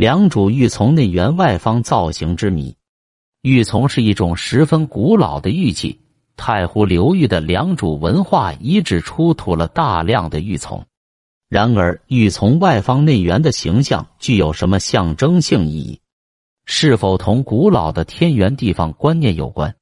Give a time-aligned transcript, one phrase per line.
[0.00, 2.74] 良渚玉琮内圆外方造型之谜。
[3.42, 6.00] 玉琮是一种十分古老的玉器，
[6.38, 10.84] 太湖流域的良渚文化遗址出土了大量的玉琮。
[11.50, 16.00] 然而，玉琮外方内圆的形象具有什么象征性意义？
[16.64, 19.74] 是否同古老的天圆地方观念有关？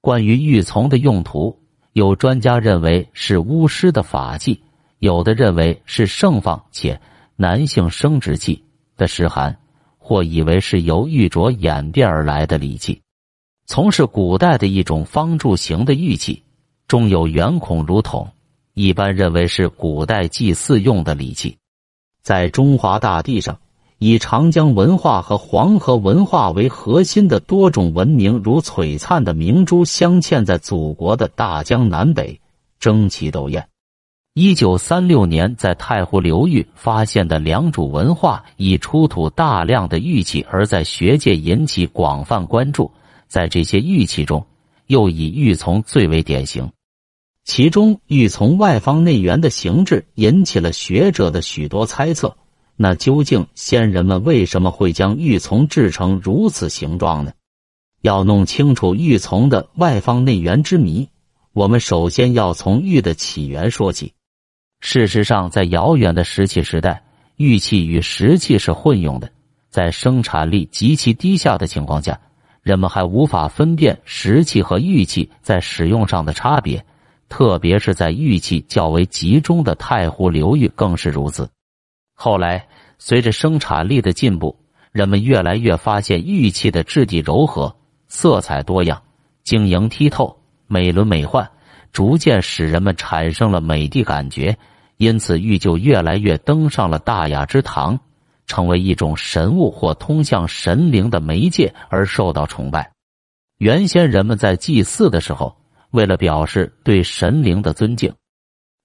[0.00, 1.60] 关于玉琮的用途，
[1.92, 4.62] 有专家认为是巫师的法器，
[5.00, 6.98] 有的认为是盛放且
[7.36, 8.64] 男性生殖器。
[9.00, 9.56] 的诗函，
[9.96, 13.00] 或以为是由玉镯演变而来的礼器。
[13.64, 16.42] 从是古代的一种方柱形的玉器，
[16.86, 18.28] 中有圆孔如筒，
[18.74, 21.56] 一般认为是古代祭祀用的礼器。
[22.22, 23.58] 在中华大地上，
[23.96, 32.38] 以长江文化和黄河文化为核心的多种文明，如璀璨的明珠镶嵌在祖国的大江南北，
[32.78, 33.69] 争奇斗艳。
[34.34, 42.92] 一九三六年，在太湖流域发现的良渚文化已出土大量的玉器，而在学界引起广泛关注。
[43.26, 44.46] 在这些玉器中，
[44.86, 46.70] 又以玉琮最为典型。
[47.44, 52.36] 其中，玉琮外方内圆的形制引起了学者的许多猜测。
[52.76, 57.32] 那究竟先人们为什么会将玉琮制成如此形状呢？
[58.02, 61.08] 要弄清楚玉琮的外方内圆之谜，
[61.52, 64.12] 我们首先要从玉的起源说起。
[64.80, 67.02] 事实上，在遥远的石器时代，
[67.36, 69.30] 玉器与石器是混用的。
[69.68, 72.18] 在生产力极其低下的情况下，
[72.62, 76.84] 人们还无法分辨石器和玉器在使用上的差别，
[77.28, 81.48] 特别是在玉器较为集中的太湖流域更是如此。
[82.14, 82.66] 后来，
[82.98, 84.58] 随着生产力的进步，
[84.92, 87.74] 人们越来越发现玉器的质地柔和、
[88.08, 89.00] 色彩多样、
[89.44, 90.36] 晶莹剔透、
[90.66, 91.46] 美轮美奂，
[91.92, 94.56] 逐渐使人们产生了美的感觉。
[95.00, 97.98] 因此，玉就越来越登上了大雅之堂，
[98.46, 102.92] 成为一种神物或通向神灵的媒介而受到崇拜。
[103.56, 105.56] 原先人们在祭祀的时候，
[105.90, 108.12] 为了表示对神灵的尊敬，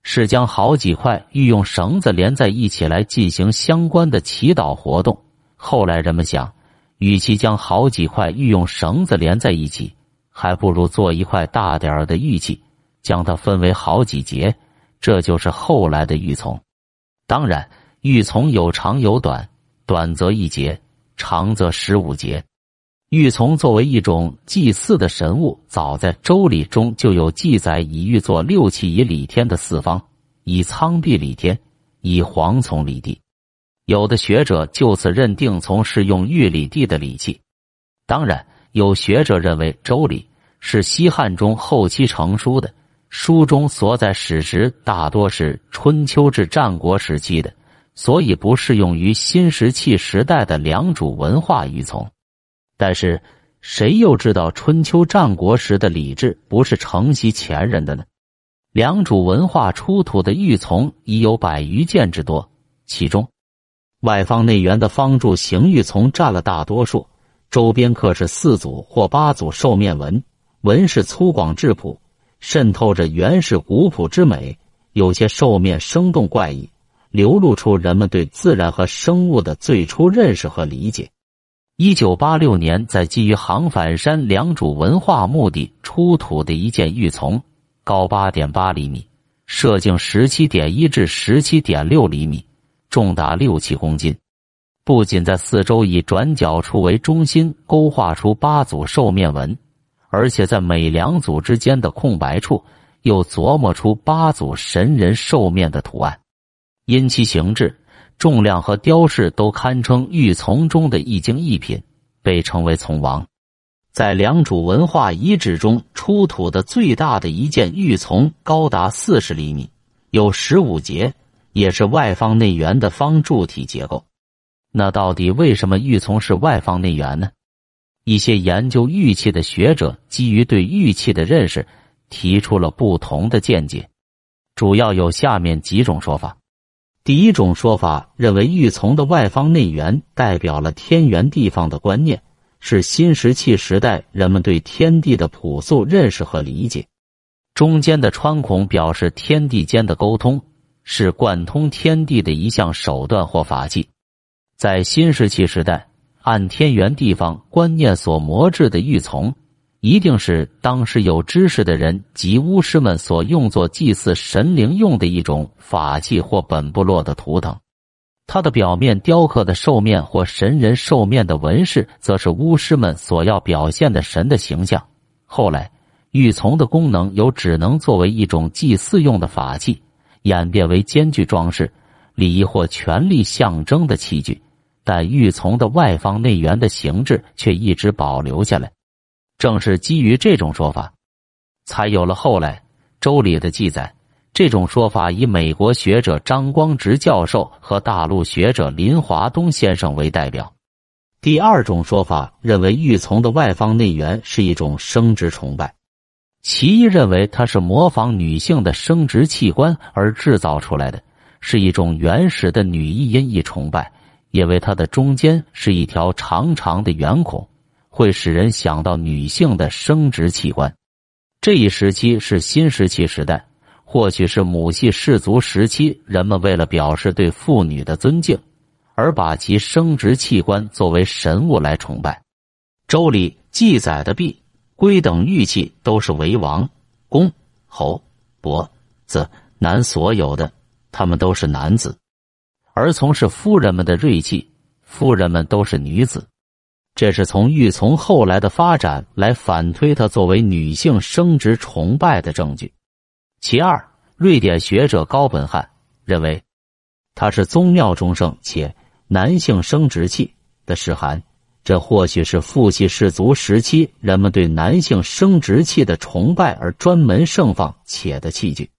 [0.04, 5.22] 是将好几块玉用绳子连在一起来进行相关的祈祷活动。
[5.58, 6.54] 后来人们想，
[6.98, 9.92] 与其将好几块玉用绳子连在一起，
[10.30, 12.64] 还不如做一块大点儿的玉器，
[13.02, 14.56] 将它分为好几节。
[15.06, 16.60] 这就是后来的玉琮，
[17.28, 17.70] 当然，
[18.02, 19.48] 玉琮有长有短，
[19.86, 20.82] 短则一节，
[21.16, 22.44] 长则十五节。
[23.12, 30.02] 玉琮作为一种祭祀的神物，早在《周礼》中就有记载：以玉作六器，以礼天的四方，
[30.44, 31.60] 以苍璧礼天，
[32.02, 33.22] 以黄琮礼地。
[33.86, 37.40] 有的学者就此认定琮是用玉礼地的礼器。
[38.08, 40.22] 当然，有学者认为《周礼》
[40.60, 42.74] 是西汉中后期成书的。
[43.18, 47.52] 书中所载史实大多是春秋至战国时期的，
[47.96, 52.06] 所以不适用于新石器时代的良渚文化玉琮。
[52.76, 53.22] 但是，
[53.62, 58.04] 谁又知道春秋战国时的礼制不是承袭前人的呢？
[58.74, 62.52] 良渚文化出土的玉琮已有百余件之多，
[62.86, 63.30] 其中
[64.02, 67.08] 外方内圆的方柱形玉琮占了大多数，
[67.50, 70.22] 周边刻是四组或八组兽面纹，
[70.62, 71.98] 纹饰粗犷质朴。
[72.40, 74.58] 渗透着原始古朴之美，
[74.94, 76.70] 有些兽面生动怪异，
[77.10, 81.10] 流露出人们对自然和生物的最初认识和理解。
[81.78, 87.42] 一九八六年，在基于杭反山良渚文化墓地出土的一件玉琮，
[87.84, 89.06] 高八点八厘米，
[89.46, 92.46] 射径十七点一至十七点六厘米，
[92.90, 94.16] 重达六七公斤。
[94.86, 99.58] 不仅在四周以转角处为中心勾画出八组兽面纹。
[100.16, 102.64] 而且在每两组之间的空白处，
[103.02, 106.18] 又琢磨出八组神人兽面的图案，
[106.86, 107.78] 因其形制、
[108.18, 111.84] 重量和雕饰都堪称玉琮中的一精一品，
[112.24, 113.28] 被称为“琮王”。
[113.92, 119.70] 在良渚文化遗址中出土的最大的一件玉琮，高达四十厘米，
[120.12, 121.14] 有十五节，
[121.52, 124.06] 也是外方内圆的方柱体结构。
[124.72, 127.32] 那到底为什么玉琮是外方内圆呢？
[128.06, 131.68] 一些研究玉器的学者基于对玉器的认识，
[132.08, 133.90] 提出了不同的见解，
[134.54, 136.38] 主要有下面几种说法。
[137.04, 142.22] 第一种说法认为，玉琮的外方内圆代表了天圆地方的观念，
[142.60, 146.84] 是新石器时代人们对天地的朴素认识和理解；
[147.56, 150.40] 中间的穿孔表示天地间的沟通，
[150.84, 153.90] 是贯通天地的一项手段或法器。
[154.56, 155.88] 在新石器时代。
[156.26, 159.32] 按天圆地方观念所磨制的玉琮，
[159.80, 167.56] 一定是当时有知识的人及巫师们所用作祭祀神灵用的一种法器或本部落的图腾。
[168.26, 174.84] 它的表面雕刻的兽面或神人兽面的纹饰，则是巫师们所要表现的神的形象。
[175.26, 175.70] 后来，
[176.10, 179.80] 玉琮的功能由只能作为一种祭祀用的法器，
[180.24, 181.72] 演变为兼具装饰、
[182.16, 184.42] 礼仪或权力象征的器具。
[184.86, 188.72] 但玉琮的外方内圆的形制却一直保留下来。
[189.38, 190.94] 正是基于这种说法，
[191.66, 192.56] 才有了后来
[193.02, 193.94] 《周礼》的记载。
[194.34, 200.54] 这种说法以美国学者张光直教授和大陆学者林华东先生为代表。
[201.22, 205.74] 第二种说法认为玉琮的外方内圆是一种生殖崇拜，
[206.44, 211.02] 其一认为它是模仿女性的生殖器官而制造出来的，
[211.40, 213.92] 是一种原始的女一阴一崇拜，
[214.36, 217.48] 因为它的中间是一条长长的圆孔，
[217.88, 220.76] 会使人想到女性的生殖器官。
[221.40, 223.46] 这一时期是新石器时代。
[223.86, 228.38] 或许是母系氏族时期，人们为了表示对妇女的尊敬，
[228.96, 232.12] 而把其生殖器官作为神物来崇拜。
[232.90, 234.38] 《周礼》记载的璧、
[234.76, 236.70] 圭等玉器都是为王、
[237.08, 237.32] 公、
[237.68, 238.04] 侯、
[238.42, 238.70] 伯、
[239.06, 239.30] 子、
[239.60, 240.52] 男所有的，
[240.92, 241.96] 他们都是男子；
[242.76, 244.52] 而从事夫人们的锐器，
[244.82, 246.28] 夫人们都是女子。
[246.94, 252.74] 这是从玉琮后来的发展来反推它作为女性生殖崇拜的证据。
[253.40, 253.82] 其二，
[254.18, 255.70] 瑞典学者高本汉
[256.04, 256.44] 认为，
[257.16, 258.76] 它是宗庙中圣且
[259.08, 260.34] 男性生殖器
[260.66, 261.24] 的示涵。
[261.64, 268.70] 这或许是父系氏族时期人们对男性生殖器的崇拜而专门盛放且的器具。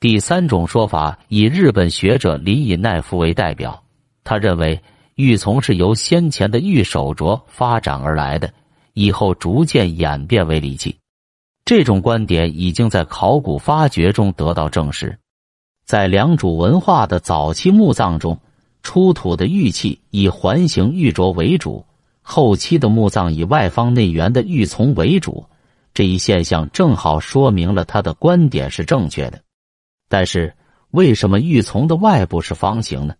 [0.00, 3.82] 第三种说法以日本学者林以奈夫为代表，
[4.22, 4.80] 他认为
[5.16, 8.52] 玉琮是由先前的玉手镯发展而来的，
[8.94, 10.96] 以后逐渐演变为礼器。
[11.64, 15.18] 这种观点已经在考古发掘中得到证实，
[15.84, 18.38] 在良渚文化的早期墓葬中
[18.84, 21.84] 出土的玉器以环形玉镯为主，
[22.22, 25.44] 后期的墓葬以外方内圆的玉琮为主。
[25.92, 29.42] 这一现象正好说明了他的观点是正确的。
[30.08, 30.54] 但是，
[30.90, 33.14] 为什么玉琮的外部是方形呢？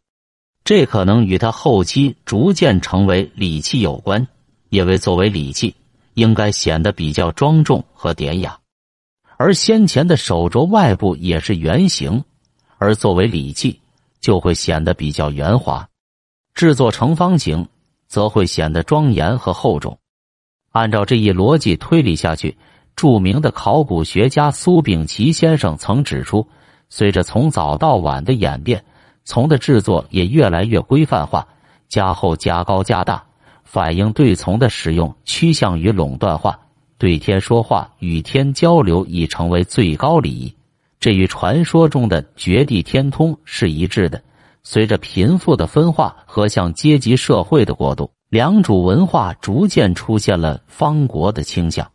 [0.64, 4.26] 这可能与他后期逐渐成为礼器有关，
[4.70, 5.74] 因为作为礼器。
[6.14, 8.58] 应该显得比较庄重和典雅，
[9.36, 12.24] 而先前的手镯外部也是圆形，
[12.76, 13.80] 而作为礼器
[14.20, 15.88] 就会显得比较圆滑。
[16.54, 17.68] 制作成方形
[18.08, 19.96] 则会显得庄严和厚重。
[20.72, 22.58] 按照这一逻辑推理下去，
[22.96, 26.48] 著名的考古学家苏秉琦先生曾指出，
[26.90, 28.84] 随着从早到晚的演变，
[29.24, 31.46] 从的制作也越来越规范化，
[31.88, 33.24] 加厚、加高、加大。
[33.64, 36.58] 反映对从的使用趋向于垄断化，
[36.96, 40.54] 对天说话、与天交流已成为最高礼仪。
[40.98, 44.22] 这与传说中的绝地天通是一致的。
[44.62, 51.90] 随着贫富的分化和向阶级社会的过渡，良渚文化逐渐出现了方国的倾向，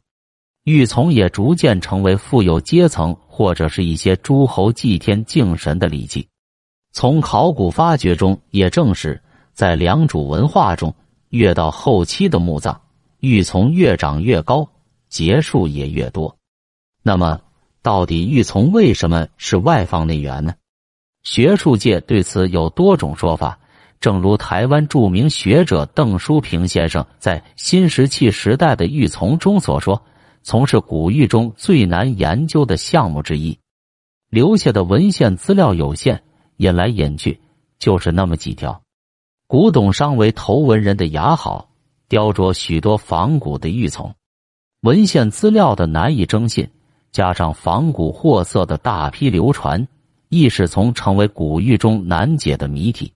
[0.63, 6.27] 玉琮也逐渐成为富有阶层或者是一些诸侯祭天敬神的礼器。
[6.91, 9.21] 从考古发掘中也证实，
[9.53, 10.93] 在良渚文化中。
[11.29, 12.79] 越到后期的墓葬，
[13.19, 14.69] 玉琮越长越高，
[15.09, 16.37] 结数也越多。
[17.01, 17.41] 那么，
[17.81, 20.53] 到底玉琮为什么是外方内圆呢？
[21.23, 23.57] 学术界对此有多种说法。
[23.99, 29.99] 正如台湾著名学者邓书平先生在《新石器时代的玉琮》中所说
[30.43, 33.57] ：“从事古玉中最难研究的项目之一，
[34.29, 36.21] 留下的文献资料有限，
[36.57, 37.39] 引来引去
[37.79, 38.81] 就是那么几条。”
[39.47, 41.69] 古董商为头文人的雅好，
[42.09, 44.11] 雕琢许多仿古的玉琮，
[44.81, 46.69] 文献资料的难以征信，
[47.11, 49.87] 加上仿古货色的大批流传，
[50.29, 53.13] 亦是从成为古玉中难解的谜题。